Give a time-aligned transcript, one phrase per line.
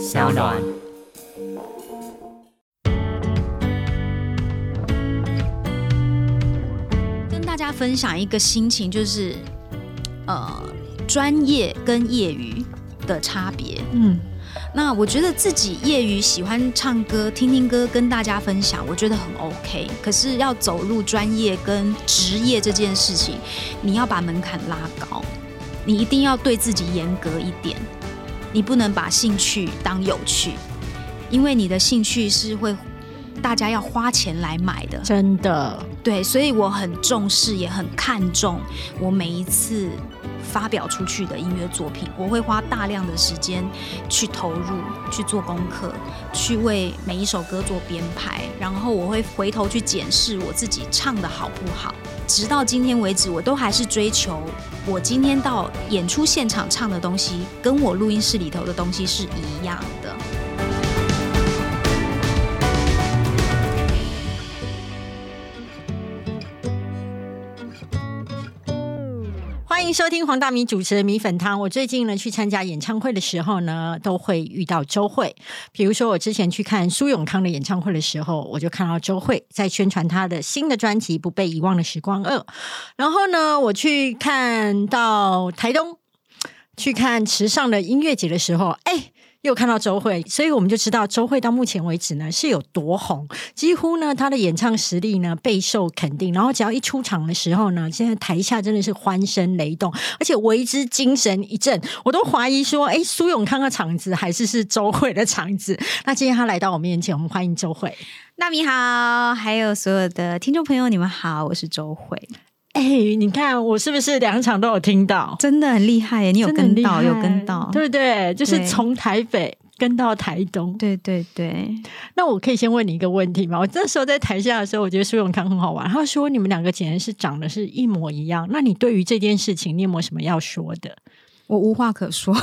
[0.00, 0.56] 小暖。
[7.30, 9.34] 跟大家分享一个心情，就是
[10.26, 10.62] 呃，
[11.06, 12.64] 专业跟业余
[13.06, 13.82] 的差别。
[13.92, 14.18] 嗯，
[14.74, 19.86] 那我觉得自己业余喜欢唱歌、听听歌，跟大家分享，我觉得很 OK。
[20.02, 23.34] 可是要走入专业跟职业这件事情，
[23.82, 25.22] 你要把门槛拉高，
[25.84, 27.76] 你一定要对自己严格一点，
[28.52, 30.52] 你不能把兴趣当有趣，
[31.30, 32.76] 因为你的兴趣是会
[33.40, 34.98] 大家要花钱来买的。
[34.98, 38.60] 真的，对，所以我很重视，也很看重
[38.98, 39.88] 我每一次
[40.42, 43.64] 发表出去的音乐作品，我会花大量的时间
[44.08, 44.76] 去投入，
[45.10, 45.92] 去做功课，
[46.32, 51.94] 去为每一首歌做编排，然后我会回头去检视我自己唱的好不好。
[52.26, 54.40] 直到今天为止，我都还是追求
[54.86, 60.14] 我今天到演出现场唱的东西，跟我录音室里头的东西是一样的。
[69.80, 71.58] 欢迎收听黄大米主持的米粉汤。
[71.58, 75.34] 我最近呢去参加演唱会的时候呢，都会遇到周慧。
[75.72, 82.36] 比如说我之前去看苏永康的演唱会的时候，我就看到周慧在宣传他的新的专辑《不被遗忘的时光二》。
[82.96, 85.96] 然后呢，我去看到台东
[86.76, 89.12] 去看池上的音乐节的时候，哎。
[89.42, 96.34] 又看到周慧，所以我们就知道周慧到目前为止呢是有多红，几乎呢她的演唱实力呢备受肯定。
[96.34, 101.80] 然后只要一出场的时候呢，现在台下真的是欢声雷动，而且为之精神一振。
[102.04, 105.78] 我都怀疑说，哎，苏永康的场子还是是周慧的场子？
[106.04, 107.96] 那今天他来到我面前，我们欢迎周慧。
[108.36, 112.28] 大米好，还有所有的听众朋友，你们好，我是周慧。
[112.72, 112.82] 哎，
[113.18, 115.36] 你看我是不是两场都有听到？
[115.38, 116.32] 真的很厉害耶！
[116.32, 118.32] 你有跟到，有跟到，对不对？
[118.34, 121.68] 就是从台北跟到台东，对对对。
[122.14, 123.58] 那我可以先问你一个问题吗？
[123.58, 125.88] 我那时候在台下的时候，我觉得苏永康很好玩。
[125.88, 128.46] 他说你们两个简直是长得是一模一样。
[128.50, 130.96] 那你对于这件事情，你有没有什么要说的？
[131.48, 132.32] 我无话可说。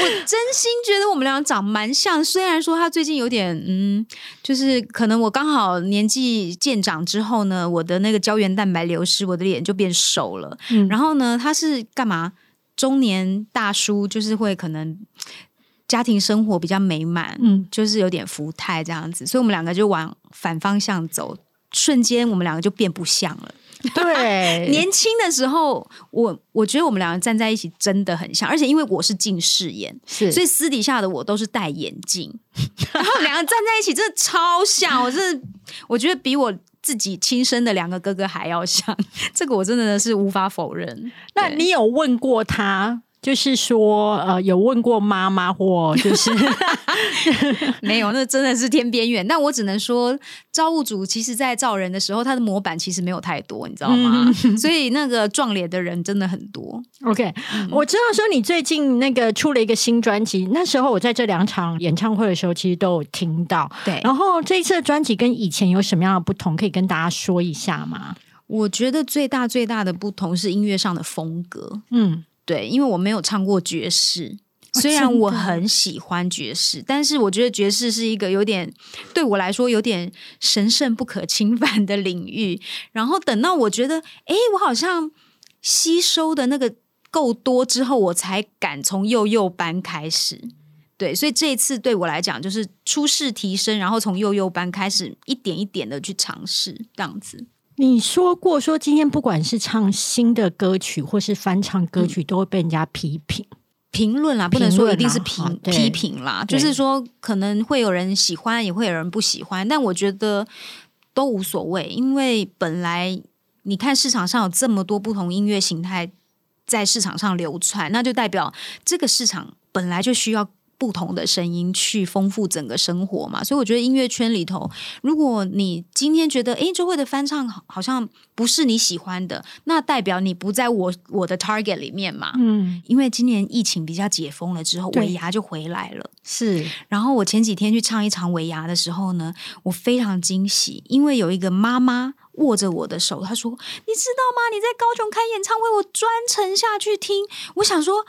[0.00, 4.06] 我真心觉得我们俩长蛮像，虽然说他最近有点嗯，
[4.42, 10.56] 就是可能我刚好年纪渐长之后呢，我的那个胶原蛋白流失，我的脸就变瘦了。
[10.70, 12.32] 嗯然后呢，他是干嘛？
[12.76, 14.96] 中年大叔就是会可能
[15.88, 21.36] 家庭生活比较美满，嗯，就是有点福态这样子，所以我们两个就往反方向走，
[21.72, 23.54] 瞬间我们两个就变不像了。
[23.94, 32.32] 对， 年轻的时候，我我觉得我们两个站在一起真的很像，而且因为我是近视眼，是，所以私底下的我都是戴眼镜，
[32.92, 35.46] 然后两个站在一起真的超像，我真的
[35.86, 36.52] 我觉得比我
[36.82, 38.96] 自己亲生的两个哥哥还要像，
[39.32, 41.12] 这个我真的是无法否认。
[41.36, 43.02] 那你有问过他？
[43.28, 46.30] 就是说，呃，有问过妈妈，或就是
[47.82, 49.28] 没有，那真的是天边缘。
[49.28, 50.18] 但我只能说，
[50.50, 54.32] 造物主其实在造人的时候，他的模板其实没有太多，你知道吗？
[54.56, 56.82] 所以那个撞脸的人真的很多。
[57.04, 57.30] OK，
[57.70, 63.70] 我知道说你最近那个出了一个新专辑，那时候我在这两场演唱会的时候，其实都有听到。
[63.84, 68.16] 对，然后这一次的专辑跟以前有什么样的不同，可以跟大家说一下吗？
[68.46, 71.82] 我觉得最大最大的不同是音乐上的风格。
[71.90, 72.24] 嗯。
[72.48, 74.38] 对，因为我没有唱过爵士，
[74.72, 78.72] 虽然我很喜欢爵士，但是我觉得爵士是一个有点
[79.12, 80.10] 对我来说有点
[80.40, 82.58] 神圣不可侵犯的领域。
[82.92, 85.10] 然后等到我觉得，哎，我好像
[85.60, 86.74] 吸收的那个
[87.10, 90.40] 够多之后，我才敢从幼幼班开始。
[90.96, 97.46] 对，所以这一次对我来讲，就是初试提升，然后从幼幼班开始，一点一点的去尝试这样子。
[97.80, 103.46] 你说过，说今天不管是唱新的歌曲，或是翻唱歌曲，都会被人家批评、
[103.92, 110.44] 评论啦，不能说一定是评批评啦，就是说可能会有人喜欢，也会有人不喜欢，但我觉得
[111.14, 113.20] 都无所谓，因为本来
[113.62, 116.10] 你看市场上有这么多不同音乐形态
[116.66, 118.52] 在市场上流传，那就代表
[118.84, 120.48] 这个市场本来就需要。
[120.78, 124.70] 不同的声音去丰富整个生活嘛，所以我觉得音乐圈里头，
[125.02, 132.32] 如果你今天觉得哎周慧的翻唱好像不是你喜欢的，那代表你不在我我的 target 里面嘛。
[132.38, 136.10] 嗯，因为今年疫情比较解封了之后，尾牙就回来了。
[136.22, 143.50] 是，然后我前几天去唱一场尾牙的时候呢，我非常惊喜，因为有一个妈妈握着我的手，她说
[143.86, 144.54] ：“你知道吗？
[144.54, 147.24] 你在高雄开演唱会，我专程下去听。”
[147.56, 148.06] 我想说。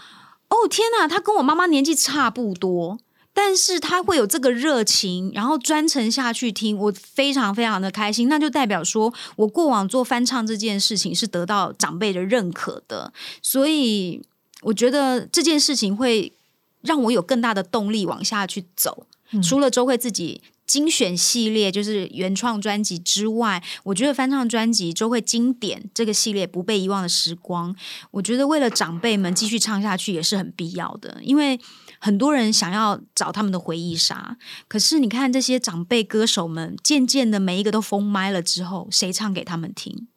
[0.49, 2.99] 哦天哪，他跟我妈妈年纪差不多，
[3.33, 8.27] 但是他会有这个热情，然后专程下去听，我非常非常的开心。
[8.27, 14.21] 那就代表说我过往做翻唱这件事情是得到长辈的认可的，所以
[14.63, 16.33] 我觉得这件事情会
[16.81, 19.05] 让我有更大的动力往下去走。
[19.43, 27.75] 除了周慧自己精选系列就是原创专辑之外，我觉得翻唱专辑都会经典这个系列不被遗忘的时光，
[28.11, 31.59] 我觉得为了长辈们继续唱下去也是很必要的，因为。
[32.01, 34.37] 很多人想要找他们的回忆杀，
[34.69, 40.07] 可是你看这些长辈歌手们，渐渐的每一个都封麦了之后，谁唱给他们听？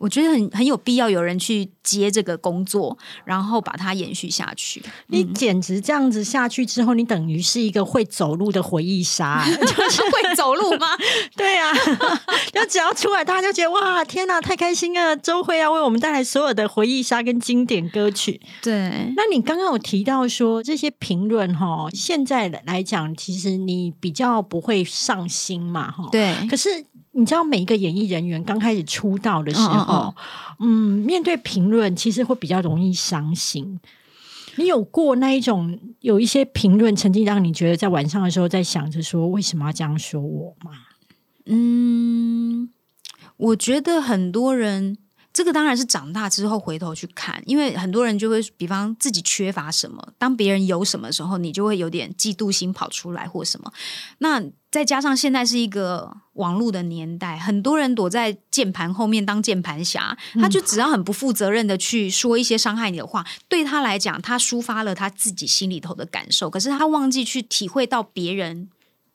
[0.00, 4.82] 我觉得很很有必要有人去接这个工作，然后把它延续下去。
[5.08, 10.86] 你简直这样子下去之后，你等于是一个会走路的回忆杀，就 是会走路吗？
[11.36, 11.70] 对啊，
[12.50, 15.14] 就只要出来，大家就觉得哇，天哪，太开心了！
[15.18, 18.40] 周慧要为我们带来所有的回忆杀跟经典歌曲。
[18.62, 26.08] 对，那你刚刚有提到说这些评论哈，现在来讲，其实你比较不会上心嘛，哈。
[26.10, 26.86] 对，可是。
[27.20, 30.14] 你知道每一个演艺人员刚开始出道的时候，
[30.58, 33.78] 嗯，面对评论其实会比较容易伤心。
[34.56, 40.72] 你有过那一种有一些评论，曾经让你觉得在晚上的时候在想着说为什么要这样说我吗？
[41.44, 42.70] 嗯，
[43.36, 44.96] 我觉得很多人。
[45.32, 53.72] 这个当然是长大之后回头去看，因为很多人就会，比方自己缺乏什么，当别人有什么时候，你就会有点嫉妒心跑出来或什么。
[54.18, 54.42] 那
[54.72, 68.68] 再加上现在是一个网络的年代，很多人躲在键盘后面当键盘侠，他就只要很不负责任的去说一些伤害你的话，对他来讲，他抒发了他自己心里头的感受，可是他忘记去体会到别人。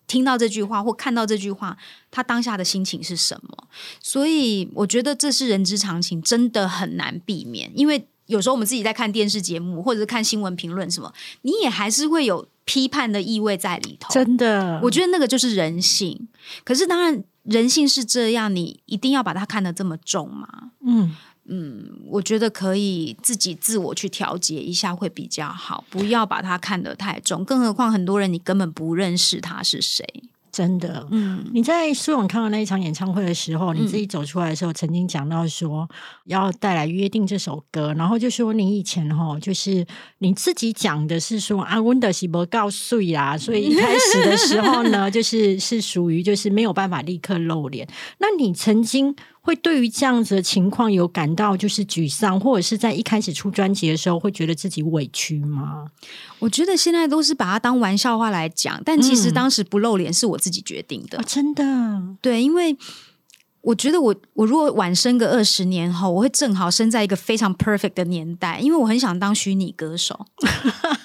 [0.08, 1.78] 听到这句话或看到这句话，
[2.12, 3.68] 他当下的心情是什么？
[4.02, 7.72] 所以我觉得这是人之常情，真的很难避免。
[7.76, 14.14] 因为有时候我们自己在看电视节目或者是看新闻评论什么，你也还是会有批判的意味在里头。
[14.14, 16.28] 真的，我觉得那个就是人性。
[16.64, 20.48] 可是当然，人性是这样，你一定要把它看得这么重吗？
[20.86, 21.16] 嗯。
[21.48, 27.46] 嗯，我觉得可以自己自我去调节一下会比较好，不要把它看得太重。
[27.46, 30.06] 更何况很多人你根本不认识他是谁。
[30.52, 35.86] 真的，嗯，你在苏永康的那一场演唱会的时候，你自己走出来的时候，曾经讲到说
[36.28, 39.86] 要带来《约定》这首歌，然后就说你以前哈，就是
[40.20, 47.86] 你自己讲的是说啊，温德西伯告诉呀，所以一开始的时候呢， 就是是属于就是没有办法立刻露脸。
[48.20, 49.14] 那你曾经
[49.46, 55.86] 会对于这样子的情况有感到就是沮丧，或者是在一开始出专辑的时候会觉得自己委屈吗？
[56.40, 61.64] 我觉得现在都是把它当玩笑话来讲，但其实当时不露脸是我自己决定的，真的。
[62.22, 62.76] 对，因为
[63.62, 70.26] 我觉得我我如果晚生个二十年后，我会正好生在一个非常 perfect 的年代，因为我很想当虚拟歌手。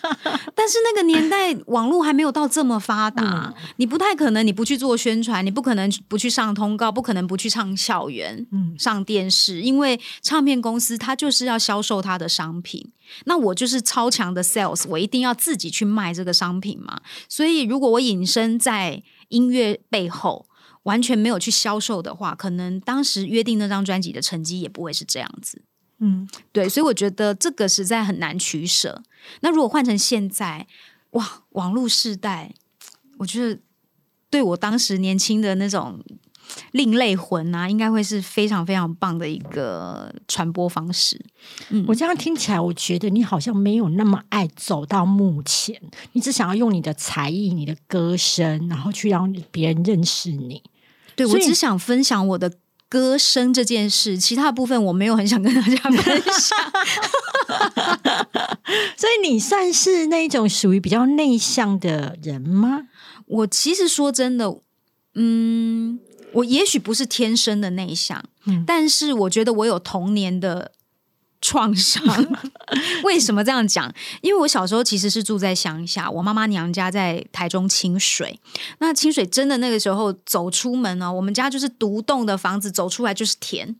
[0.60, 8.46] 但是那个年代网络还没有到这么发达，你不太可能你不去做宣传，你不可能不去上通告，不可能不去唱校园、
[8.78, 12.92] 上电视，因为唱片公司它就是要销售它的商品。
[13.24, 17.00] 那我就是超强的 sales，我一定要自己去卖这个商品嘛。
[17.26, 20.46] 所以如果我隐身在音乐背后，
[20.82, 25.62] 完全没有去销售的话，可能当时约定那张专辑的成绩也不会是这样子。
[26.02, 29.02] 嗯，对，所以我觉得这个实在很难取舍。
[29.40, 30.66] 那如果换成现在，
[31.10, 32.54] 哇，网络时代，
[33.18, 33.60] 我觉得
[34.30, 36.02] 对我当时年轻的那种
[36.72, 41.22] 另类魂啊，应该会是非常非常棒的一个传播方式。
[41.68, 45.78] 嗯，我这样听起来，我觉得你好像没有那么爱走到目前，
[46.12, 50.62] 你只想要用你的才艺、你的歌声，然后去让别人认识你。
[51.14, 52.50] 对我只想分享我的。
[52.90, 56.58] 歌声这件事，其他部分我没有很想跟大家分享，
[58.98, 62.88] 所以你算是那种属于比较内向的人吗？
[63.26, 64.56] 我其实说真的，
[65.14, 66.00] 嗯，
[66.32, 68.24] 我也许不是天生的内向，
[68.66, 70.72] 但是我觉得我有童年的。
[71.42, 72.04] 创伤，
[73.02, 73.92] 为什么这样讲？
[74.20, 78.38] 因为我小时候其实是住在乡下，我妈妈娘家在台中清水。
[78.78, 83.76] 那清水真的那个时候走出门呢，我们家就是独栋的房子，走出来就是田，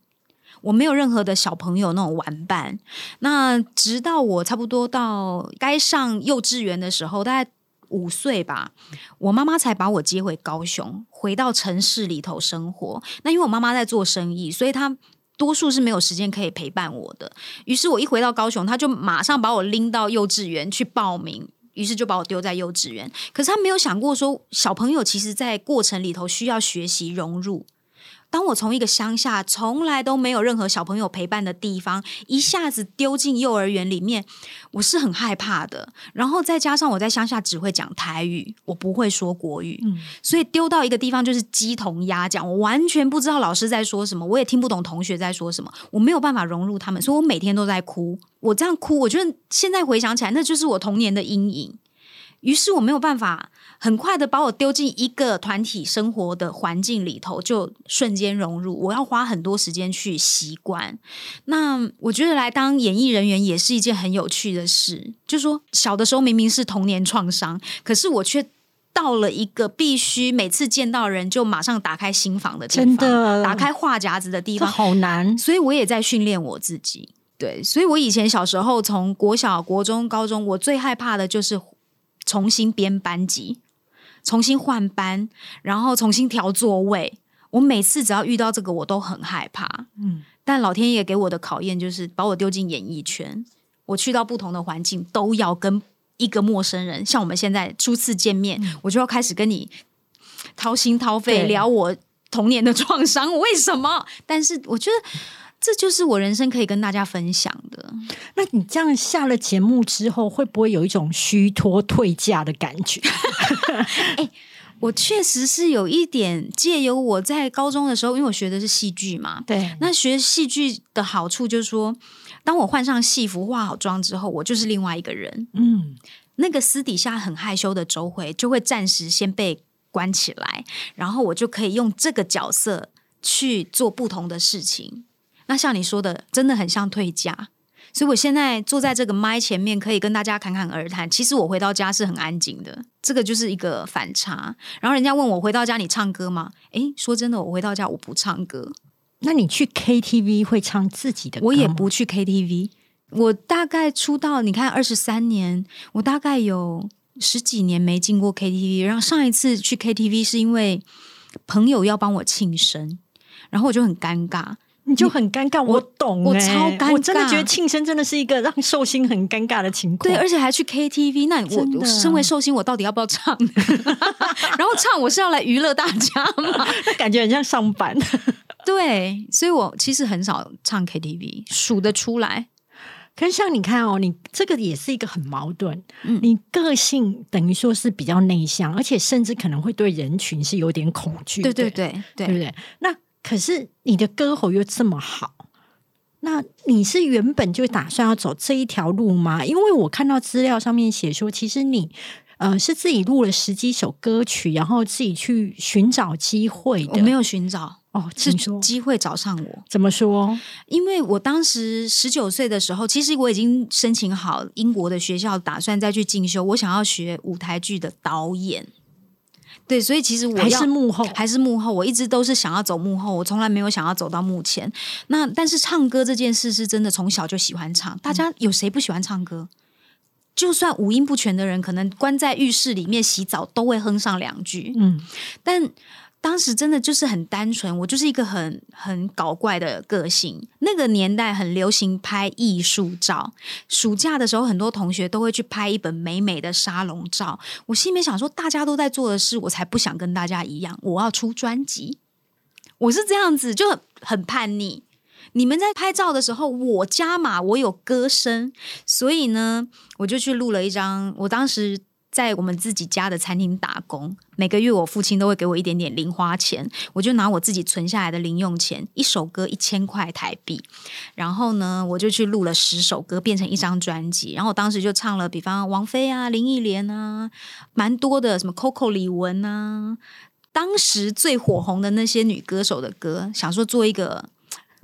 [0.62, 2.78] 我没有任何的小朋友那种玩伴。
[3.18, 7.50] 那直到我差不多到该上幼稚园的时候，大概
[7.88, 8.72] 五岁吧，
[9.18, 13.02] 我妈妈才把我接回高雄，回到城市里头生活。
[13.22, 14.96] 那因为我妈妈在做生意，所以她。
[15.40, 17.32] 多数是没有时间可以陪伴我的，
[17.64, 23.10] 于是我一回到高雄，他就马上把我拎到幼稚园去报名，于是就把我丢在幼稚园。
[23.32, 27.64] 可是他没有想过说，小朋友其实在过程里头需要学习融入。
[28.30, 34.24] 当我从一个乡下从来都没有任何小朋友陪伴的地方，一下子丢进幼儿园里面，
[34.70, 35.92] 我是很害怕的。
[36.12, 39.82] 然后再加上我在乡下只会讲台语，我不会说国语，
[40.22, 48.18] 所以丢到一个地方就是鸡同鸭讲，我完全不知道老师在说什么，我也听不懂同学在说什么，我没有办法融入他们，所以我每天都在哭。
[48.38, 51.78] 我这样哭，我觉得现在回想起来，那就是我童年的阴影。
[52.40, 53.50] 于是我没有办法
[53.82, 58.78] 很快的把我丢进一个团体生活的环境里头，就瞬间融入。
[58.78, 60.98] 我要花很多时间去习惯。
[61.46, 65.14] 那我觉得来当演艺人员也是一件很有趣的事。
[65.26, 68.50] 就说小的时候明明是童年创伤，可是我却
[68.92, 75.38] 到了一个必须每次见到人就马上打开心房的地方，真的打开话匣子的地方，好难。
[75.38, 77.08] 所以我也在训练我自己。
[77.38, 81.58] 对，所以我以前小时候从国小、国中、高中，我最害怕的就是
[82.26, 83.58] 重新编班级、
[84.22, 85.28] 重新换班，
[85.62, 87.18] 然后重新调座位。
[87.50, 89.86] 我每次只要遇到这个，我都很害怕。
[90.00, 93.44] 嗯，但老天爷给我的考验就是把我丢进演艺圈。
[93.86, 95.82] 我去到不同的环境，都要跟
[96.18, 99.68] 一个陌生人，像我们现在初次见面，我就要开始跟你
[100.54, 101.96] 掏心掏肺聊我
[102.30, 104.06] 童年的创伤，为什么？
[104.26, 105.08] 但是我觉得。
[105.60, 107.92] 这就是我人生可以跟大家分享的。
[108.34, 113.00] 那你这样下了节目之后，会不会有一种虚脱退价的感觉？
[114.16, 114.30] 哎，
[114.80, 119.42] 我确实是有一点借由我在高中的时候，因为我学的是戏剧嘛。
[119.46, 119.76] 对。
[119.80, 121.94] 那学戏剧的好处就是说，
[122.42, 125.48] 当我换上戏服、化好妆之后，我就是另外一个人。
[125.52, 125.96] 嗯。
[126.36, 130.64] 那个私底下很害羞的周回，就会暂时先被关起来，
[130.94, 132.88] 然后我就可以用这个角色
[133.20, 135.04] 去做不同的事情。
[135.50, 137.48] 那像你说的，真的很像退家，
[137.92, 141.10] 所以我现在坐在这个麦前面，可以跟大家侃侃而谈。
[141.10, 144.54] 其实我回到家是很安静的，这个就是一个反差。
[144.80, 146.52] 然后人家问我回到家你唱歌吗？
[146.70, 148.70] 诶，说真的，我回到家我不唱歌。
[149.22, 151.40] 那你去 KTV 会唱自己的？
[151.42, 152.70] 我也不去 KTV。
[153.10, 156.88] 我大概出道，你看二十三年，我大概有
[157.18, 158.86] 十几年没进过 KTV。
[158.86, 160.80] 然后上一次去 KTV 是因为
[161.48, 163.00] 朋友要帮我庆生，
[163.50, 164.54] 然后我就很尴尬。
[164.90, 170.12] 你就很尴尬，我懂，我超尴尬，我真的觉得庆生真的是一个让寿星很尴尬的情况。
[170.12, 171.40] 对，而且还去 KTV，那
[171.78, 173.38] 我身为寿星，我到底要不要唱？
[174.58, 176.66] 然后唱，我是要来娱乐大家吗？
[176.86, 177.96] 那感觉很像上班。
[178.66, 182.48] 对，所以我其实很少唱 KTV，数得出来。
[183.14, 185.80] 可是像你看哦，你这个也是一个很矛盾。
[186.02, 191.42] 嗯，你个性等于说是比较内向，而且甚至可能会对人群是有点恐惧。
[191.42, 192.52] 对对对，对不对？
[192.80, 192.92] 那。
[193.22, 195.34] 可是你的歌喉又这么好，
[196.20, 199.44] 那你是原本就打算要走这一条路吗？
[199.44, 201.90] 因为我看到资料上面写说，其实你
[202.38, 206.92] 呃是自己录了十几首歌曲，然后自己去寻找机会的。
[206.94, 209.64] 我没有寻找哦，是机会找上我。
[209.68, 210.38] 怎么说？
[210.66, 216.42] 因为我当时十九岁的时候，其实我已经申请好英国的学校，打算再去进修。
[216.42, 218.66] 我想要学舞台剧的导演。
[219.66, 221.72] 对，所以其实我还是幕后，还是幕后。
[221.72, 224.72] 我一直都是想要走幕后，我从来没有想要走到幕前。
[225.06, 227.96] 那但是唱歌这件事是真的，从小就喜欢唱。
[227.98, 229.48] 大家有谁不喜欢唱歌？
[230.34, 234.72] 就算五音不全的人，可能关在浴室里面洗澡都会哼上两句。
[234.76, 235.00] 嗯，
[235.42, 235.70] 但。
[236.22, 240.46] 当时真的就是很单纯，我就是一个很很搞怪的个性。
[240.58, 243.32] 那个年代很流行拍艺术照，
[243.68, 247.40] 暑假的时候很多同学都会去拍一本美美的沙龙照。
[247.66, 251.98] 我心里面想说，大家都在做的事，我才不想跟大家一样，我要出专辑。
[252.76, 254.84] 我是这样子，就很叛逆。
[255.32, 258.52] 你们在拍照的时候，我加码，我有歌声，
[258.84, 261.14] 所以呢，我就去录了一张。
[261.20, 261.80] 我当时。
[262.10, 270.60] 在我们自己家的餐厅打工，每个月我父亲都会给我一点点零花钱，我就拿我自己存下来的零用钱，一首歌一千块台币，
[271.14, 274.32] 然后呢，我就去录了十首歌，变成一张专辑。
[274.32, 277.30] 然后我当时就唱了，比方王菲啊、林忆莲啊，
[277.74, 279.96] 蛮多的，什么 Coco 李玟啊，
[280.52, 284.28] 当时最火红的那些女歌手的歌，想说做一个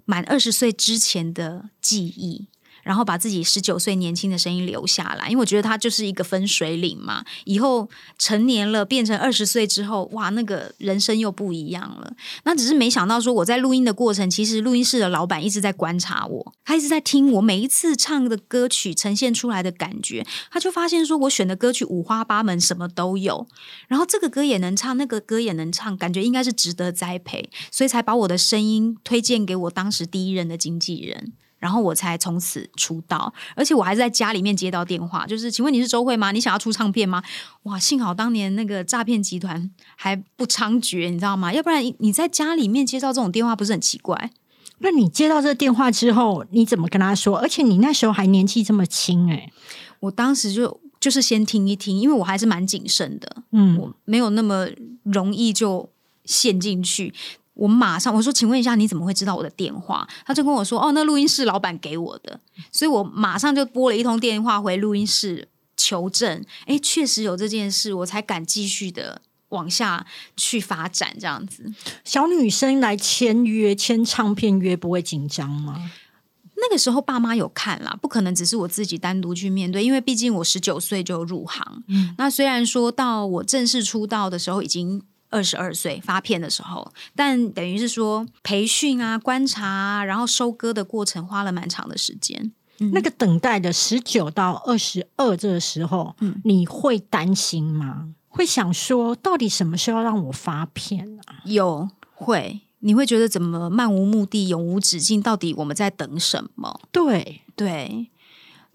[0.05, 2.47] 满二十岁之前的记忆。
[2.87, 7.25] 然后把自己十九岁年轻的声音留下来，因为我觉得它就是一个分水岭嘛。
[7.45, 12.13] 以后成年了，变成二十岁之后，哇，那个人生又不一样了。
[12.45, 20.25] 那只是没想到说，我在录音的过程，其实录音室的老板一直在观察我，他一直在听我每一次唱的歌曲呈现出来的感觉。
[20.53, 23.49] 他就发现说我选的歌曲五花八门，什么都有。
[23.89, 31.33] 然后这个歌也能唱，那个歌也能唱，感觉应该是值得栽培，所以才把我的声音推荐给我当时第一任的经纪人。
[31.59, 36.31] 然后我才从此出道，而且我还是在家里面接到电话，就是请问你是周慧吗？
[36.33, 37.23] 你想要出唱片吗？
[37.65, 41.53] 哇，幸好当年那个诈骗集团还不猖獗，你知道吗？
[41.53, 44.31] 要不然你在家里面接到这种电话，不是很奇怪？
[44.79, 47.39] 那你接到这个电话之后，你怎么跟他说？
[47.39, 49.51] 而且你那时候还年纪这么轻，哎，
[50.01, 54.67] 我当时就就是先听一听，因为我还是蛮谨慎的，嗯，我没有那么
[55.05, 55.89] 容易就
[56.27, 57.15] 陷进去。
[57.57, 60.07] 我马上我说，请问一下，你怎么会知道我的电话？
[60.27, 62.39] 他就跟我说，哦，那录音室老板给我的，
[62.71, 71.17] 所以我马上就拨了一通电话回录音室，求证，哎，确实有这件事，我才敢继续的往下去发展。
[71.19, 71.73] 这样子，
[72.05, 75.91] 小女生来签约签唱片约不会紧张吗？
[76.59, 81.83] 那个时候爸妈有看啦，不可能只是我自己单独去面对，因为毕竟我十九岁就入行。
[81.89, 92.53] 嗯，那虽然说到我正式出道的时候已经二十二岁发片的时候，但等于是说培训啊、观察啊，然后收割的过程花了蛮长的时间。
[92.93, 98.11] 那个等待的十九到二十二这个时候，嗯，你会担心吗？
[98.29, 101.41] 会想说，到底什么时候让我发片啊？
[101.45, 105.23] 有会，你会觉得怎么漫无目的、永无止境？
[105.23, 106.79] 到底我们在等什么？
[106.93, 108.09] 对对，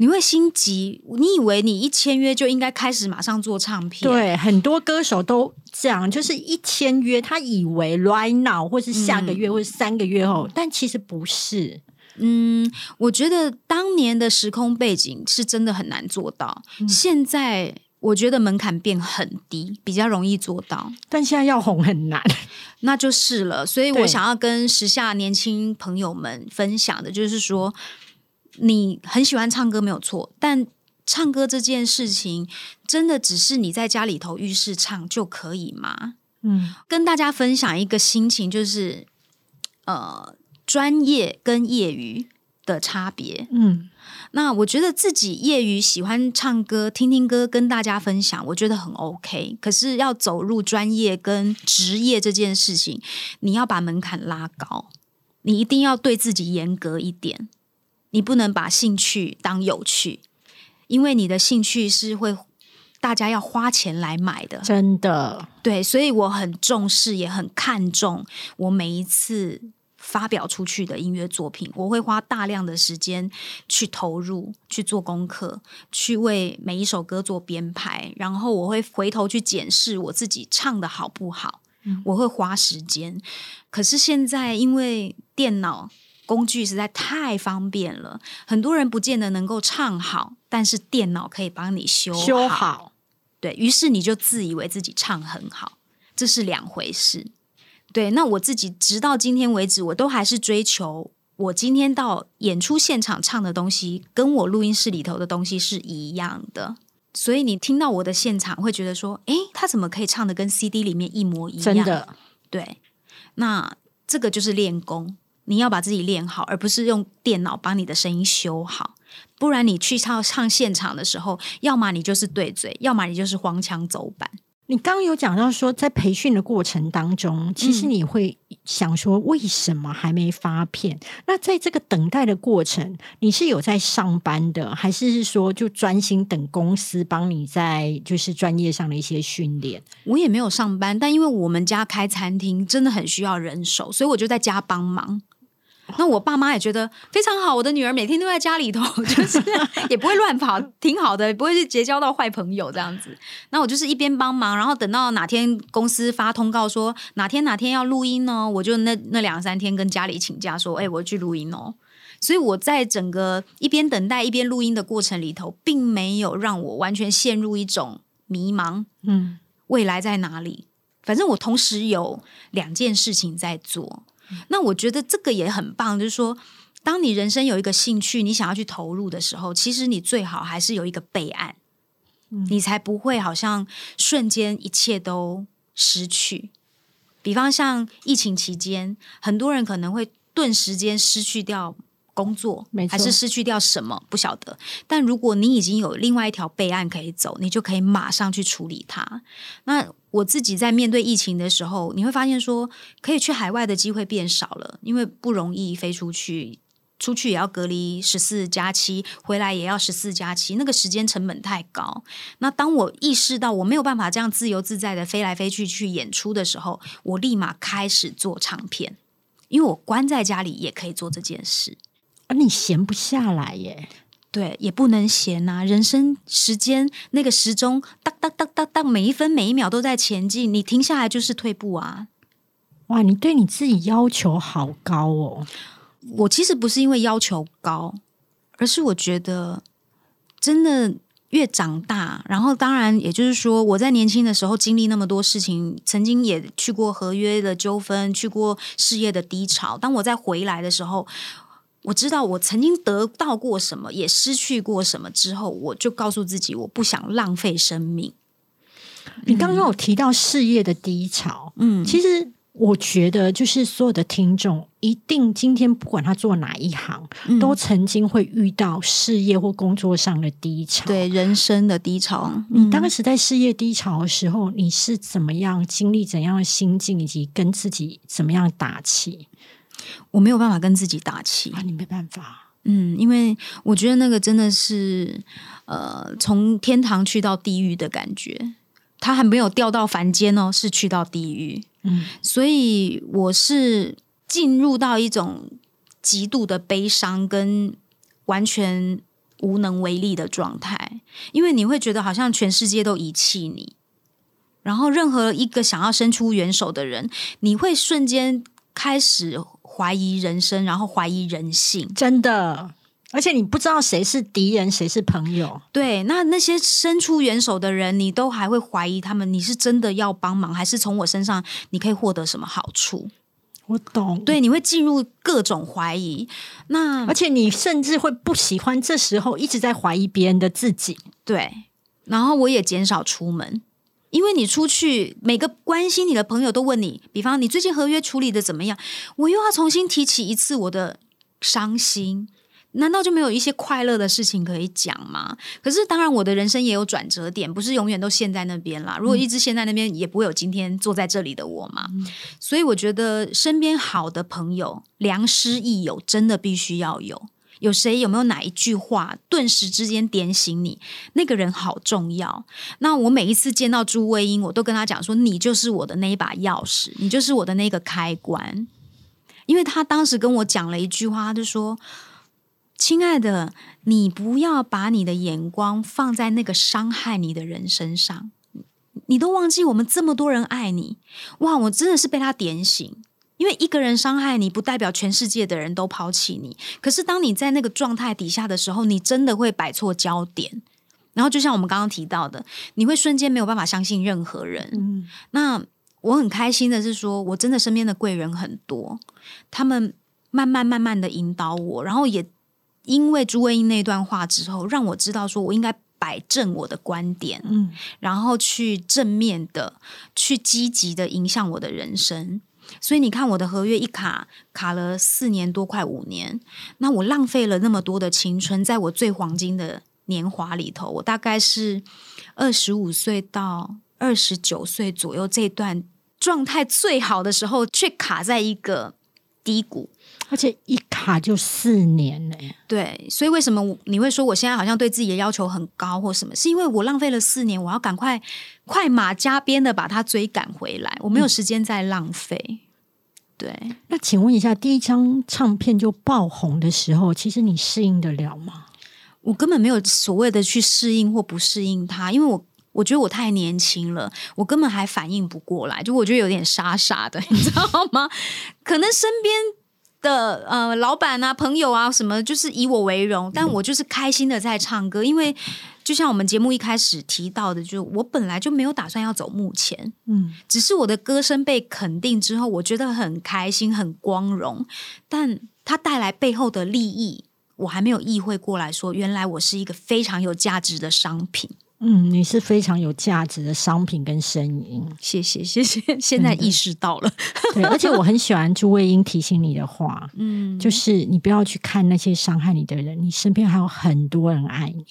[0.01, 0.99] 你会心急。
[1.15, 4.11] 你以为你一签约就应该开始马上做唱片？
[4.11, 11.81] 对，很多歌手都这样，就是一签约，他以为 right now 或是下个月或是三个月后，但其实不是。
[12.17, 16.63] 嗯，我觉得当年的时空背景是真的很难做到。
[16.89, 20.91] 现在我觉得门槛变很低，比较容易做到。
[21.09, 22.19] 但现在要红很难，
[22.81, 23.63] 那就是了。
[23.65, 27.71] 所以我想要跟时下年轻朋友们分享的，就是说，
[28.57, 30.65] 你很喜欢唱歌没有错，但
[31.05, 32.47] 唱歌这件事情，
[32.87, 36.15] 真的只是你在家里头浴室唱就可以吗？
[36.41, 39.05] 嗯，跟大家分享一个心情，就是
[39.85, 40.35] 呃。
[40.67, 42.29] 专业跟业余
[42.65, 43.89] 的差别，嗯，
[44.31, 49.57] 那我觉得自己业余喜欢唱歌、听听歌，跟大家分享，我觉得很 OK。
[49.59, 53.01] 可是要走入专业跟职业这件事情，
[53.41, 54.87] 你要把门槛拉高，
[55.41, 57.49] 你一定要对自己严格一点，
[58.11, 60.21] 你不能把兴趣当有趣，
[60.87, 62.37] 因为你的兴趣是会
[63.01, 65.47] 大家要花钱来买的，真的。
[65.61, 68.25] 对，所以我很重视，也很看重
[68.57, 69.61] 我每一次。
[70.03, 73.29] 发表出去的音乐作品，我会花大量的时间
[73.69, 81.61] 去投入，去做功课，去为每一首歌做编排，然后我会回头去检视我自己唱的好不好。
[82.05, 83.21] 我会花时间。
[83.69, 85.87] 可是现在因为电脑
[86.31, 92.93] 工具实在太方便了，很多人不见得能够唱好，但是电脑可以帮你修修好。
[93.41, 95.77] 对于是，你就自以为自己唱很好，
[96.15, 97.27] 这是两回事。
[97.91, 106.77] 对，那我自己直到今天为止，我都还是追求我今天到演出现场唱的东西，跟我录音室里头的东西是一样的。
[107.13, 111.63] 所以你听到我的现场，会觉得说，诶，他怎么可以唱的跟 CD 里面一模一样？
[111.63, 112.15] 真的，
[112.49, 112.77] 对。
[113.35, 113.75] 那
[114.07, 118.95] 这个就是练功，你要把自己练好，而不是用电脑把你的声音修好。
[119.37, 124.29] 不然你去唱唱现场的时候，要么你就是对嘴，要么你就是黄腔走板。
[124.67, 130.97] 你刚刚有讲到说，在培训的过程当中，其实你会想说，为什么还没发片？
[131.27, 139.83] 那在这个等待的过程，你是有在上班的，还是说就专心等公司帮你在就是专业上的一些训练？
[140.05, 145.21] 我也没有上班，但因为我们家开餐厅真的很需要人手，所以我就在家帮忙。
[145.97, 149.41] 那我爸妈也觉得非常好，我的女儿每天都在家里头，就是
[149.89, 153.17] 也不会乱跑，挺好的，不会去结交到坏朋友这样子。
[153.49, 161.75] 那我就是一边帮忙，然后等到哪天公司发通告说哪天哪天要录音呢，我就那那两三天跟家里请假说，哎，我去录音哦。
[162.19, 168.85] 所以我在整个一边等待一边录音的过程里头，并没有让我完全陷入一种迷茫。
[169.01, 170.67] 嗯，未来在哪里？
[171.01, 174.03] 反正我同时有两件事情在做。
[174.49, 176.37] 那我觉得这个也很棒，就是说，
[176.83, 181.55] 当你人生有一个兴趣，你想要去投入的时候，其实你最好还是有一个备案，
[182.49, 183.67] 你才不会好像
[183.97, 186.49] 瞬间一切都失去。
[187.21, 191.75] 比方像疫情期间，很多人可能会顿时间失去掉。
[192.13, 199.21] 工作还是失去掉什么不晓得，但如果你已经有另外一条备案可以走，你就可以马上去处理它。
[199.63, 202.69] 那我自己在面对疫情的时候，你会发现说，
[203.01, 206.59] 可以去海外的机会变少了，因为不容易飞出去，
[206.99, 212.03] 出去也要隔离十四加七，回来也要十四加七，那个时间成本太高。
[212.39, 218.97] 那当我意识到我没有办法这样自由自在的飞来飞去去演出的时候，我立马开始做唱片，
[219.47, 221.77] 因为我关在家里也可以做这件事。
[222.33, 223.89] 你闲不下来耶，
[224.31, 225.63] 对，也不能闲呐。
[225.65, 232.07] 人生时间那个时钟，哒哒哒哒哒，每一分每一秒都在前进，你停下来就是退步啊！
[232.87, 235.47] 哇，你对你自己要求好高哦。
[236.17, 237.93] 我其实不是因为要求高，
[238.57, 239.61] 而是我觉得
[240.39, 240.95] 真的
[241.29, 249.77] 越长大，然后当然也就是说，我在年轻的时候经历那么多事情，曾经也去过合约的纠纷，去过事业的低潮。
[249.77, 251.05] 当我再回来的时候。
[251.83, 258.13] 我知道我曾经得到过什么，也失去过什么之后，我就告诉自己，我不想浪费生命。
[259.25, 267.07] 你刚刚有提到事业的低潮，嗯，其实我觉得就是所有的听众一定今天不管他做哪一行，
[267.39, 272.31] 都曾经会遇到事业或工作上的低潮，对人生的低潮。
[272.49, 279.27] 你当时在事业低潮的时候，你是怎么样经历怎样的心境，以及跟自己怎么样打气？
[280.11, 285.21] 我没有办法跟自己打气啊，你没办法，嗯，因为我觉得那个真的是
[285.65, 288.55] 呃，从天堂去到地狱的感觉。
[289.03, 291.63] 他还没有掉到凡间哦，是去到地狱。
[291.81, 295.49] 嗯，所以我是进入到一种
[296.03, 297.75] 极度的悲伤跟
[298.25, 298.99] 完全
[299.39, 303.75] 无能为力的状态，因为你会觉得好像全世界都遗弃你，
[304.61, 308.43] 然后任何一个想要伸出援手的人，你会瞬间
[308.75, 309.41] 开始
[309.77, 312.71] 怀疑人生，然后怀疑人性，真的。
[313.13, 315.61] 而且你不知道谁是敌人，谁是朋友。
[315.73, 323.09] 对，那那些伸出援手的人，你都还会怀疑他们，你是真的要帮忙，还是从我身上你可以获得什么好处？
[323.67, 324.23] 我懂。
[324.23, 326.27] 对，你会进入各种怀疑。
[326.67, 330.97] 那而且你甚至会不喜欢这时候一直在怀疑别人的自己。
[331.25, 331.51] 对。
[332.05, 333.61] 然后我也减少出门，
[334.11, 338.77] 因为你出去，每个关心你的朋友都问你，比方你最近合约处理的怎么样，
[339.15, 340.99] 我又要重新提起一次我的
[341.41, 342.29] 伤心。
[342.73, 345.35] 难道就没有一些快乐的事情可以讲吗？
[345.61, 348.97] 可是当然，我的人生也有转折点，不是永远都陷在那边啦。
[348.97, 351.89] 如果一直陷在那边，也不会有今天坐在这里的我嘛。
[352.39, 357.21] 所以我觉得身边好的朋友，良师益友，真的必须要有。
[357.61, 360.77] 有谁有没有哪一句话，顿时之间点醒你？
[361.13, 362.45] 那个人好重要。
[362.79, 368.67] 那我每一次见到朱卫英，我都跟他讲说：“你就是我的那一把钥匙，你就是我的那个开关。”
[369.47, 371.79] 因为他当时跟我讲了一句话，他就说。
[372.77, 378.31] 亲爱的，你不要把你的眼光放在那个伤害你的人身上，
[379.05, 380.97] 你都忘记我们这么多人爱你。
[381.41, 383.03] 哇，我真的是被他点醒，
[383.41, 386.55] 因为一个人伤害你，不代表全世界的人都抛弃你。
[386.79, 390.61] 可是当你在那个状态底下的时候，你真的会摆错焦点，
[391.15, 394.69] 然后就像我们刚刚提到的，你会瞬间没有办法相信任何人。
[394.73, 395.65] 嗯，那
[396.01, 398.99] 我很开心的是说，我真的身边的贵人很多，
[399.49, 399.95] 他们
[400.29, 402.29] 慢慢慢慢的引导我，然后也。
[402.83, 409.75] 因为朱卫英那段话之后，让我知道说我应该摆正我的观点，嗯，然后去正面的、
[410.15, 412.41] 去积极的影响我的人生。
[412.79, 416.39] 所以你看，我的合约一卡卡了四年多，快五年，
[416.77, 421.83] 那我浪费了那么多的青春，在我最黄金的年华里头，我大概是
[422.35, 425.83] 二十五岁到二十九岁左右这段
[426.19, 428.95] 状态最好的时候，却卡在一个
[429.43, 429.90] 低谷。
[430.31, 432.35] 而且一卡就四年呢。
[432.65, 436.33] 对，所以为什么你会说我现在好像对自己的要求很高或什么？
[436.33, 438.21] 是因为我浪费了四年，我要赶快
[438.65, 442.61] 快马加鞭的把它追赶回来，我没有时间再浪费。
[443.37, 443.53] 对，
[443.87, 448.67] 那请问一下，第一张唱片就爆红的时候，其实你适应得了吗？
[449.21, 458.09] 我根本没有所谓的去适应或不适应它，因为我我觉得我太年轻了，我根本还反应不过来，就我觉得有点傻傻的，你知道吗？
[458.63, 459.60] 可能身边。
[460.01, 465.35] 的呃，老板啊，朋友啊，什么就是以我为荣，但我就是开心的在唱歌，因为
[465.83, 474.65] 就像我们节目一开始提到的，就我本来就没有打算要走幕前，嗯，只是我的歌声被肯定之后，我觉得很开心，很光荣，
[475.07, 477.25] 但它带来背后的利益，
[477.57, 481.49] 我还没有意会过来说，原来我是一个非常有价值的商品。
[481.83, 487.11] 嗯，你是非常有价值的商品跟声音，谢谢谢谢，现在意识到了。
[487.55, 494.85] 对，而且我很喜欢朱卫英提醒你的话， 嗯，就是你不要去看那些伤害你的人，你身边还有很多人爱你。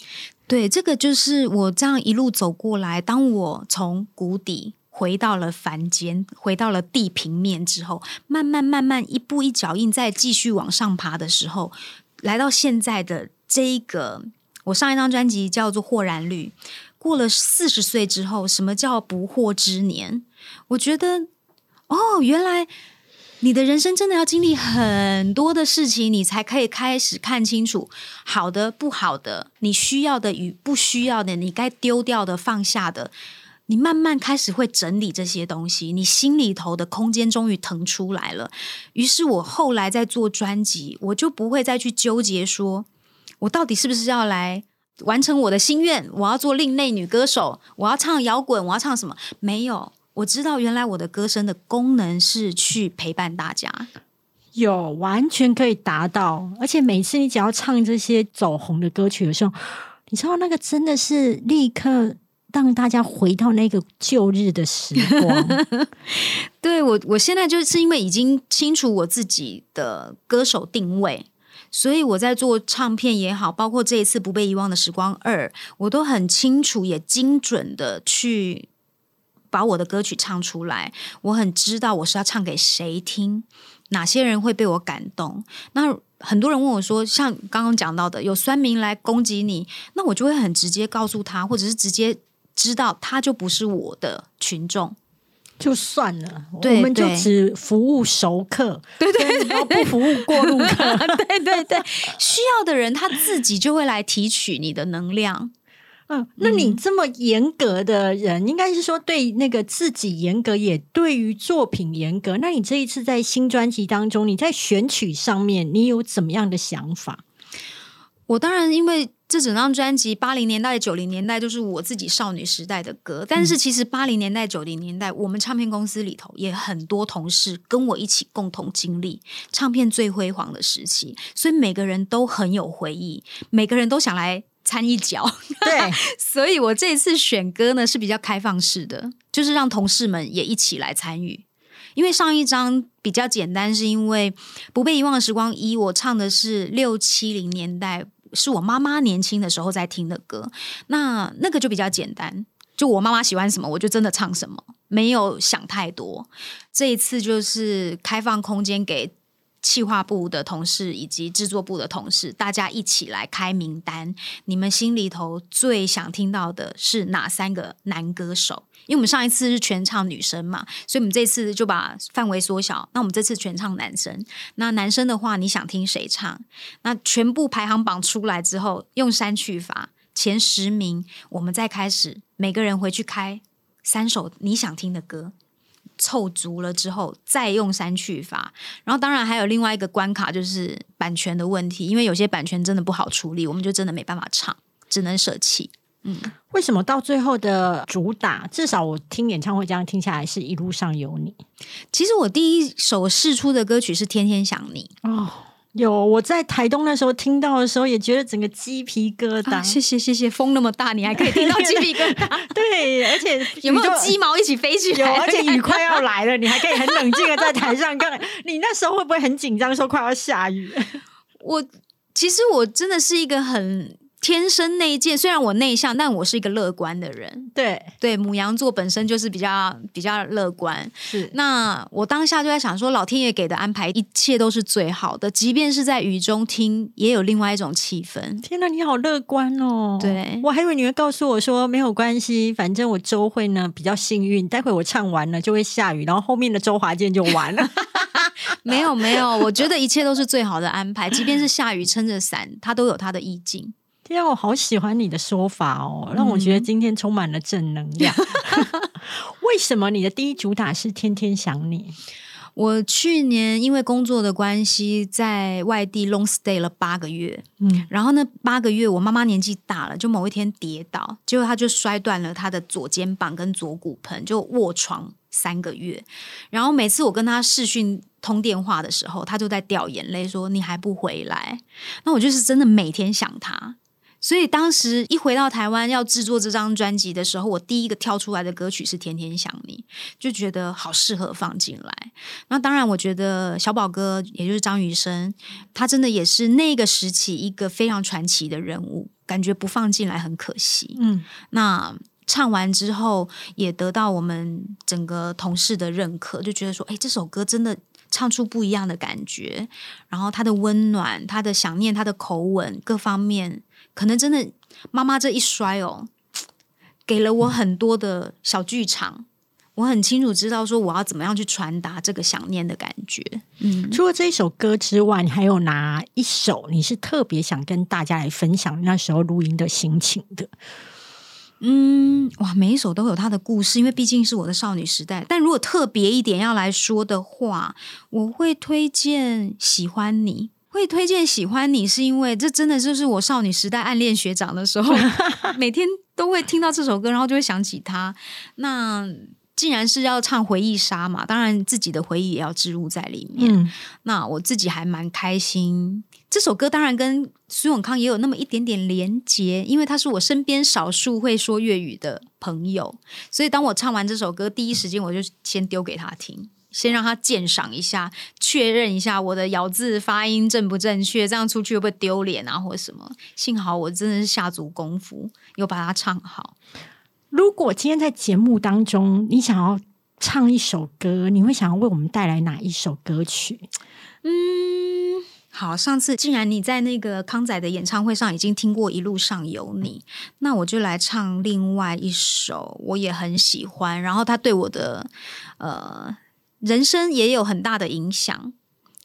[0.49, 11.71] 对，这个就是我这样一路走过来，当我从谷底回到了凡间，回到了地平面之后，慢慢慢慢一步一脚印再继续往上爬的时候，
[12.21, 14.25] 来到现在的这一个。
[14.71, 16.53] 我上一张专辑叫做《豁然率》，
[16.99, 20.25] 过了四十岁之后，什么叫不惑之年？
[20.69, 21.27] 我觉得，
[21.89, 22.67] 哦，原来
[23.41, 27.89] 你的人生真的要经历很多的事情，你才可以开始看清楚
[28.25, 33.11] 好的、不好的，你需要的与不需要的，你该丢掉的、放下的，
[33.67, 38.51] 你慢慢开始会整理这些东西，你心里头的空间终于腾出来了。
[38.93, 42.85] 于是我后来在做专辑，我就不会再去纠结说。
[43.41, 44.63] 我到底是不是要来
[45.01, 46.09] 完成我的心愿？
[46.13, 49.17] 我要做另类女歌手，我要唱摇滚，我要唱什么？
[49.41, 53.71] 没有，我知道原来我的歌声的功能是去陪伴大家。
[54.55, 56.51] 有，完全可以达到。
[56.61, 59.53] 而且每次你只要唱这些走红的歌曲的时候，
[60.11, 62.17] 你知道那个真的是立刻
[62.53, 65.67] 让大家回到那个旧日的时光。
[66.61, 71.25] 对我，我现在就是因为已经清楚我自己的歌手定位。
[71.71, 78.69] 所以我在做唱片也好，包括这一次不被遗忘的时光二，我都很清楚也精准的去
[79.49, 80.93] 把我的歌曲唱出来。
[81.23, 83.45] 我很知道我是要唱给谁听，
[83.91, 85.45] 哪些人会被我感动。
[85.73, 92.19] 那很多人问我说，像刚刚讲到的，有酸民来攻击你，那我就会很直接告诉他，或者是直接
[92.55, 94.97] 知道他就不是我的群众。
[95.61, 100.97] 就算了，我们就只服务熟客，对对对，不服务过路客，
[101.29, 101.79] 对对对，
[102.19, 105.53] 需要的人他自己就会来提取你的能量。
[106.09, 112.39] 嗯，那你这么严格的人，应该是说对那个自己严格，也对于作品严格。
[112.39, 117.25] 那你这一次在新专辑当中，你在选曲上面，你有怎么样的想法？
[118.27, 119.11] 我当然因为。
[119.31, 135.25] 这整张专辑八零年代、九零年代都是我自己少女时代的歌，但是其实八零年代、九零年代，我们唱片公司里头也很多同事跟我一起共同经历唱片最辉煌的时期，所以每个人都很有回忆，每个人都想来掺一脚。
[135.61, 141.45] 对， 所以我这一次选歌呢是比较开放式的，就是让同事们也一起来参与。
[141.95, 144.35] 因为上一张比较简单，是因为
[144.73, 148.07] 不被遗忘的时光一，我唱的是六七零年代。
[148.33, 150.51] 是我妈妈年轻的时候在听的歌，
[150.89, 156.29] 那那个就比较简单，就我妈妈喜欢什么，我就真的唱什么，没有想太多。
[156.73, 159.15] 这一次就是开放空间给
[159.63, 164.15] 企划部的同事以及制作部的同事，大家一起来开名单，
[164.47, 168.65] 你们心里头最想听到的是哪三个男歌手？
[168.87, 172.89] 因为我们上一次是全唱女生嘛，所以我们这次就把范围缩小。
[172.95, 174.25] 那我们这次全唱男生。
[174.55, 176.41] 那男生的话，你想听谁唱？
[176.83, 183.41] 那全部排行榜出来之后，用删去法，前十名，我们再开始每个人回去开
[183.85, 185.33] 三首你想听的歌，
[186.01, 188.53] 凑足了之后再用删去法。
[188.83, 194.57] 然后当然还有另外一个关卡，就是版权的问题，因为有些版权真的不好处理，我们就真的没办法唱，
[194.89, 195.71] 只能舍弃。
[196.03, 196.17] 嗯，
[196.53, 201.35] 为什么到最后的主打，至少我听演唱会这样听下来，是一路上有你。
[201.93, 205.31] 其实我第一首试出的歌曲是《天天想你》哦，
[205.75, 209.63] 有我在台东那时候听到的时候，也觉得整个鸡皮疙瘩。
[209.63, 212.29] 谢谢谢谢，风那么大，你还可以听到鸡皮疙瘩。
[212.53, 215.17] 对，而且 有没有鸡毛一起飞起来？
[215.17, 218.21] 有，而且雨快要来了，你还可以很冷静的在台上看。
[218.45, 220.73] 你那时候会不会很紧张，说快要下雨？
[221.41, 221.65] 我
[222.15, 223.97] 其实我真的是一个很。
[224.21, 227.51] 天生内建，虽然我内向，但我是一个乐观的人。
[227.55, 230.91] 对对，母羊座本身就是比较比较乐观。
[230.95, 238.41] 是，那我当下就在想说，老天爷给的安排，一切都是最好的，即便是在雨中听，也有另外一种气氛。
[238.43, 239.99] 天哪，你好乐观哦！
[240.01, 247.71] 对，我还以为你会告诉我说没有关系，反正我周会呢比较幸运，待会我唱完了就会下雨，然后后面的周华健就完了。
[248.63, 253.73] 没有没有，我觉得一切都是最好的安排，即便是下雨撑着伞，它都有它的意境。
[254.15, 258.15] 天，我好喜欢你的说法哦，让我觉得今天充满了正能量。
[259.43, 261.93] 为什么你的第一主打是天天想你？
[262.55, 276.03] 我去年因为工作的关系在外地 long stay 了八个月，嗯，然后呢八个月我妈妈年纪大了，就某一天跌倒，结果她就摔断了她的左肩膀跟左骨盆，就卧床三个月。
[276.51, 281.57] 然后每次我跟她视讯通电话的时候，她就在掉眼泪，说你还不回来？
[282.05, 283.77] 那我就是真的每天想她。
[284.21, 289.85] 所以当时一回到台湾要制作这张专辑的时候，我第一个跳出来的歌曲是《天天想你》，
[290.19, 292.13] 就觉得好适合放进来。
[292.49, 295.33] 那当然，我觉得小宝哥也就是张雨生，
[295.73, 300.97] 他真的也是那个时期一个非常传奇的人物，感觉不放进来很可惜。
[301.01, 307.75] 嗯，那唱完之后也得到我们整个同事的认可，就觉得说，哎，这首歌真的
[308.11, 309.67] 唱出不一样的感觉，
[310.09, 313.63] 然后他的温暖、他的想念、他的口吻各方面。
[314.01, 314.51] 可能真的，
[314.91, 316.09] 妈妈这一摔哦，
[317.07, 319.27] 给了我很多的小剧场。
[319.75, 323.23] 我很清楚知道说我要怎么样去传达这个想念的感觉。
[323.59, 330.49] 嗯，除了这一首歌之外，你还有哪一首你是特别想跟大家来分享那时候录音的心情的？
[331.61, 335.27] 嗯，哇，每一首都有它的故事，因为毕竟是我的少女时代。
[335.29, 337.77] 但如果特别一点要来说的话，
[338.09, 340.49] 我会推荐《喜欢你》。
[340.71, 344.95] 会推荐喜欢你，是因为这真的就是我少女时代暗恋学长的时候，
[345.59, 348.15] 每天都会听到这首歌，然后就会想起他。
[348.55, 349.07] 那
[349.57, 353.71] 既然是要唱回忆杀嘛，当然自己的回忆也要置入在里面。
[354.05, 356.03] 那我自己还蛮开心。
[356.31, 362.95] 这首歌当然跟苏永康也有那么一点点连结，因为他是我身边少数会说粤语的朋友，
[363.31, 373.11] 所以当我唱完这首歌，第一时间我就先丢给他听，先让他鉴赏一下，确认一下我的咬字发音正不正确，这样出去会不会丢脸啊，或者什么？
[373.37, 376.57] 幸好我真的是下足功夫，有把它唱好。
[377.29, 379.79] 如果今天在节目当中，你想要
[380.19, 383.61] 唱一首歌，你会想要为我们带来哪一首歌曲？
[384.23, 384.31] 嗯。
[385.53, 390.05] 好，上次既然你在那个康仔的演唱会上已经听过《一路上有你》，
[390.39, 395.05] 那我就来唱另外一首，我也很喜欢，然后他对我的
[395.59, 396.17] 呃
[396.61, 398.53] 人生也有很大的影响。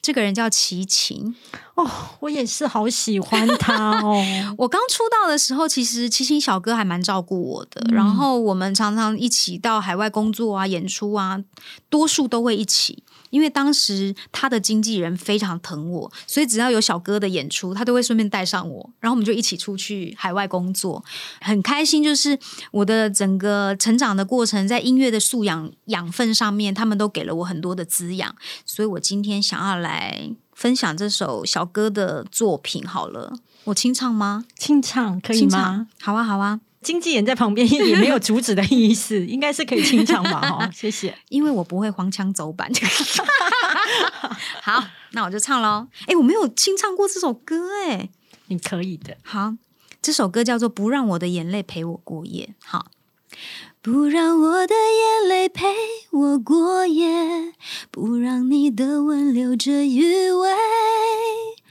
[0.02, 1.36] 这个人叫齐秦
[1.74, 1.90] 哦，
[2.20, 4.24] 我也是好喜欢他哦。
[4.60, 11.44] 我刚出道的时候，其实齐秦小哥还蛮照顾我的，然后我们常常一起到海外工作啊、演出啊，
[11.90, 13.04] 多数都会一起。
[13.36, 21.04] 因为当时他的经纪人非常疼我，所以只要有小哥的演出，他都会顺便带上我，然后我们就一起出去海外工作，
[21.42, 22.02] 很开心。
[22.02, 22.40] 就是
[22.72, 28.34] 我的整个成长的过程，在音乐的素养养分上面，他们都给了我很多的滋养。
[28.66, 32.88] 所以我今天想要来分享这首小哥的作品。
[32.88, 33.34] 好了，
[33.66, 34.46] 我清唱吗？
[34.58, 35.88] 清唱可以吗？
[36.00, 36.62] 好啊，好啊。
[36.86, 40.40] 经纪人在旁边也没有阻止的意思，应该是可以清唱吧？
[40.48, 41.18] 哈，谢谢。
[41.30, 42.72] 因为我不会黄腔走板。
[44.62, 45.88] 好，那我就唱喽。
[46.06, 48.10] 哎，我没有清唱过这首歌，哎，
[48.50, 49.18] 你可以的。
[49.24, 49.56] 好，
[50.00, 52.54] 这首歌叫做《不让我的眼泪陪我过夜》。
[52.64, 52.86] 好，
[53.82, 55.66] 不让我的眼泪陪
[56.12, 57.54] 我过夜，
[57.90, 60.50] 不让你的吻留着余味。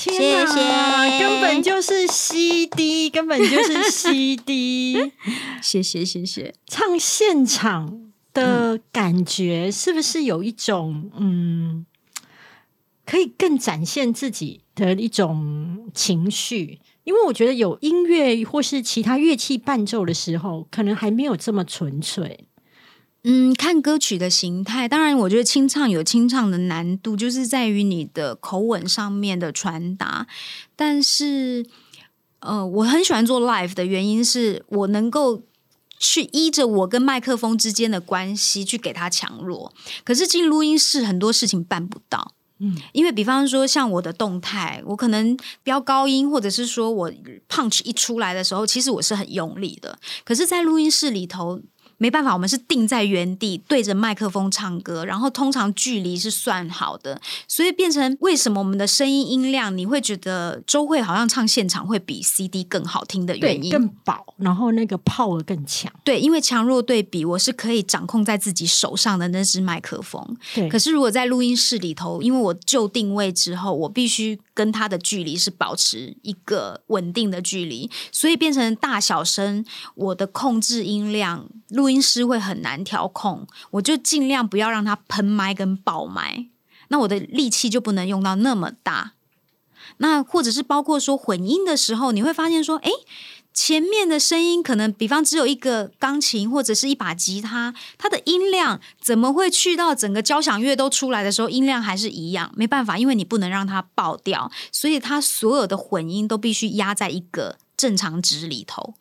[0.00, 5.12] 天哪，根本就是 CD，根本就是 CD。
[5.60, 11.84] 谢谢谢谢，唱现场的感觉是不是有一种嗯，
[13.04, 16.78] 可以更展现自己的一种情绪？
[17.04, 22.46] 因为我觉得有音乐或是其他乐器伴奏的时候，可能还没有这么纯粹。
[23.22, 30.26] 嗯，看歌曲的形态，当然，我觉得清唱有清唱的难度，就是在于你的口吻上面的传达。
[30.74, 31.66] 但是，
[32.38, 35.42] 呃，我很喜欢做 live 的原因是我能够
[35.98, 39.70] 去依着我跟麦克风之间的关系去给它强弱。
[40.02, 47.12] 可是进录音室很多事情办不到，嗯，因为比方说像我的动态，我可能飙高音，或者是说我
[47.50, 49.98] punch 一出来的时候，其实我是很用力的。
[50.24, 51.60] 可是，在录音室里头。
[52.00, 65.92] 没办法，我们是定在原地对着麦克风唱歌，然后通常距离是算好的，所以变成为什么我们的声音音量你会觉得周慧好像唱现场会比 CD 更好听的原因，更饱，然后那个 power 更强。
[66.02, 70.36] 对，因为强弱对比，我是可以掌控在自己手上的那只麦克风。
[70.54, 81.88] 对，可是如果在录音室里头，因为我就定位之后，我必须跟它的距离是保持一个稳定的距离，所以变成大小声，我的控制音量录。
[81.88, 86.48] 音师会很难调控，我就尽量不要让它喷麦跟爆麦，
[86.88, 89.14] 那我的力气就不能用到那么大。
[89.96, 92.90] 那或者是包括说混音的时候，你会发现说，哎，
[93.52, 102.52] 前面的声音可能比方只有一个钢琴或者是一把吉他，它的音量怎么会去到整个交响乐都出来的时候，音量还是一样？
[102.56, 108.94] 没办法，因为你不能让它爆掉，所以它所有的混音都必须压在一个正常值里头。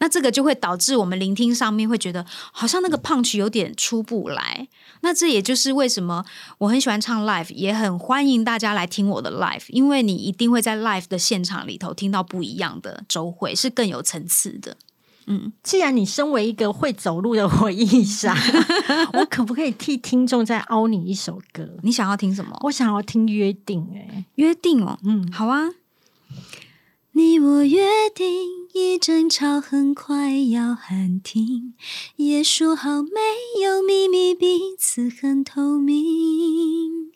[0.00, 4.66] 那这个就会导致我们聆听上面会觉得好像那个 punch 有点出不来。
[5.02, 6.24] 那这也就是为什么
[6.58, 14.76] 我很喜欢唱 live，也很欢迎大家来听我的 live，因为你一定会在 live 的现场里头听到不一样的周会，是更有层次的。
[15.26, 18.34] 嗯，既然你身为一个会走路的回忆杀，
[19.12, 21.68] 我可不可以替听众再凹你一首歌？
[21.82, 22.58] 你想要听什么？
[22.62, 23.86] 我想要听约定。
[23.94, 25.68] 哎，约定哦，嗯，好啊。
[27.12, 31.74] 你我约定，一争吵很快要喊停，
[32.16, 33.10] 也说好没
[33.60, 37.10] 有秘密，彼此很透明。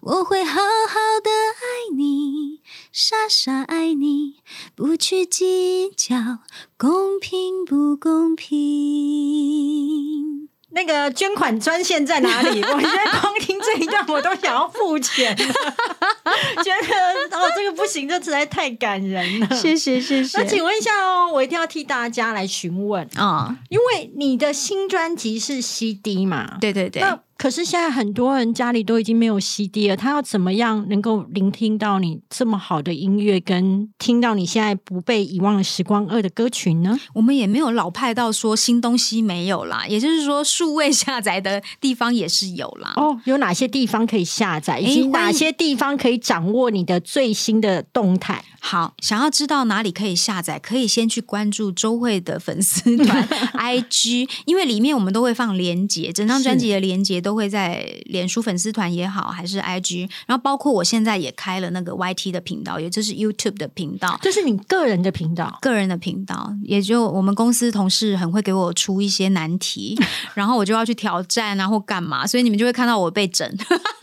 [0.00, 4.36] 我会好好的爱你，傻傻爱你，
[4.74, 6.38] 不去计较
[6.78, 10.33] 公平不公平。
[10.74, 12.60] 那个捐款专线在哪里？
[12.66, 19.56] 我现在光听这一段，我都想要付钱， 觉得哦，这个不行，这实在太感人了。
[19.56, 20.38] 谢谢谢谢。
[20.38, 26.58] 那请问一下哦，我一定要替大家来询问啊，因为你的新专辑是 CD 嘛？
[26.60, 27.02] 对对对。
[27.36, 36.98] 可是现在很多人家里都已经没有 CD 了，他要怎么样能够聆听到你这么好的音乐，跟听到你现在不被遗忘的时光二的歌曲呢？
[37.12, 42.92] 我们也没有老派到说新东西没有啦，也就是说数位下载的地方也是有啦。
[42.96, 44.78] 哦，有哪些地方可以下载？
[44.78, 48.44] 以及哪些地方可以掌握你的最新的动态？
[48.60, 69.98] 好，想要知道哪里可以下载，可以先去关注周慧的粉丝团 IG，因为里面我们都会放连接，整张专辑的连接都会在脸书粉丝团也好，还是 IG，然后包括我现在也开了那个 YT 的频道，也就是 YouTube 的频道，这是你个人的频道，个人的频道，也就我们公司同事很会给我出一些难题，
[70.34, 73.50] 然后我就要去挑战啊或干嘛，所以你们就会看到我被整，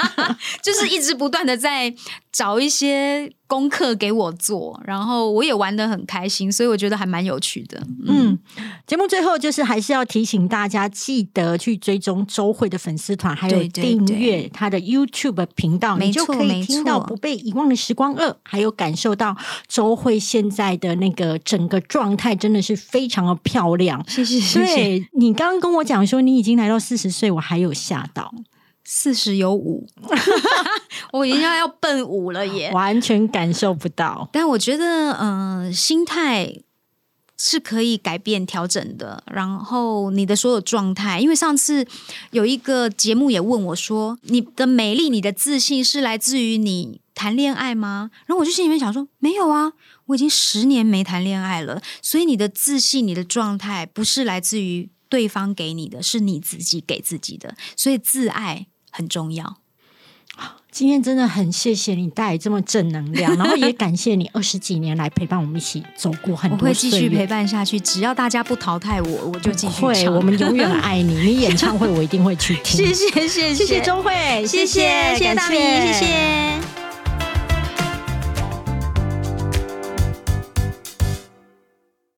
[0.61, 1.93] 就是一直不断的在
[2.31, 3.31] 找一些。
[3.51, 7.85] 功课给我做，然后我也玩的很开心，所以我觉得还蛮有趣的。
[8.07, 8.39] 嗯，
[8.87, 19.35] 节目最后就是还是要提醒大家，记得去追踪周慧的粉丝团，还有订阅她的 YouTube 频道，你就可以听到不被遗忘的时光二，还有感受到
[19.67, 24.01] 周慧现在的那个整个状态，真的是非常的漂亮。
[24.07, 25.07] 谢谢，谢谢。
[25.11, 28.33] 你刚刚跟我讲说你已经来到四十岁，我还有吓到。
[28.93, 29.87] 四十有五，
[31.13, 32.69] 我已经要要奔五了耶！
[32.75, 34.27] 完全感受不到。
[34.33, 36.53] 但我觉得，嗯，心态
[37.37, 39.23] 是可以改变、调整的。
[39.31, 41.87] 然后你的所有状态，因为上次
[42.31, 49.71] 有一个节目也问我说：“你的美丽、你的自信是来自于你谈恋爱吗？”然后我就心里面想说：“没有啊，
[50.07, 51.81] 我已经十年没谈恋爱了。
[52.01, 57.55] 所以你的自信、你的状态不是来自于对方给你的，是你自己给自己的。
[57.77, 59.57] 所以自爱。”很重要。
[60.71, 66.59] 今天真的很谢谢你带来这么正能量， 然后也感谢你二十几年来陪伴我们一起走过很多。
[66.59, 70.07] 我会继续陪伴下去，只要大家不淘汰我，我就继续会。
[70.07, 72.77] 我们永远 爱你，你演唱会我一定会去听。
[72.77, 74.13] 谢谢谢谢谢谢钟慧，
[74.47, 74.87] 谢谢
[75.17, 76.80] 谢谢大明，谢谢。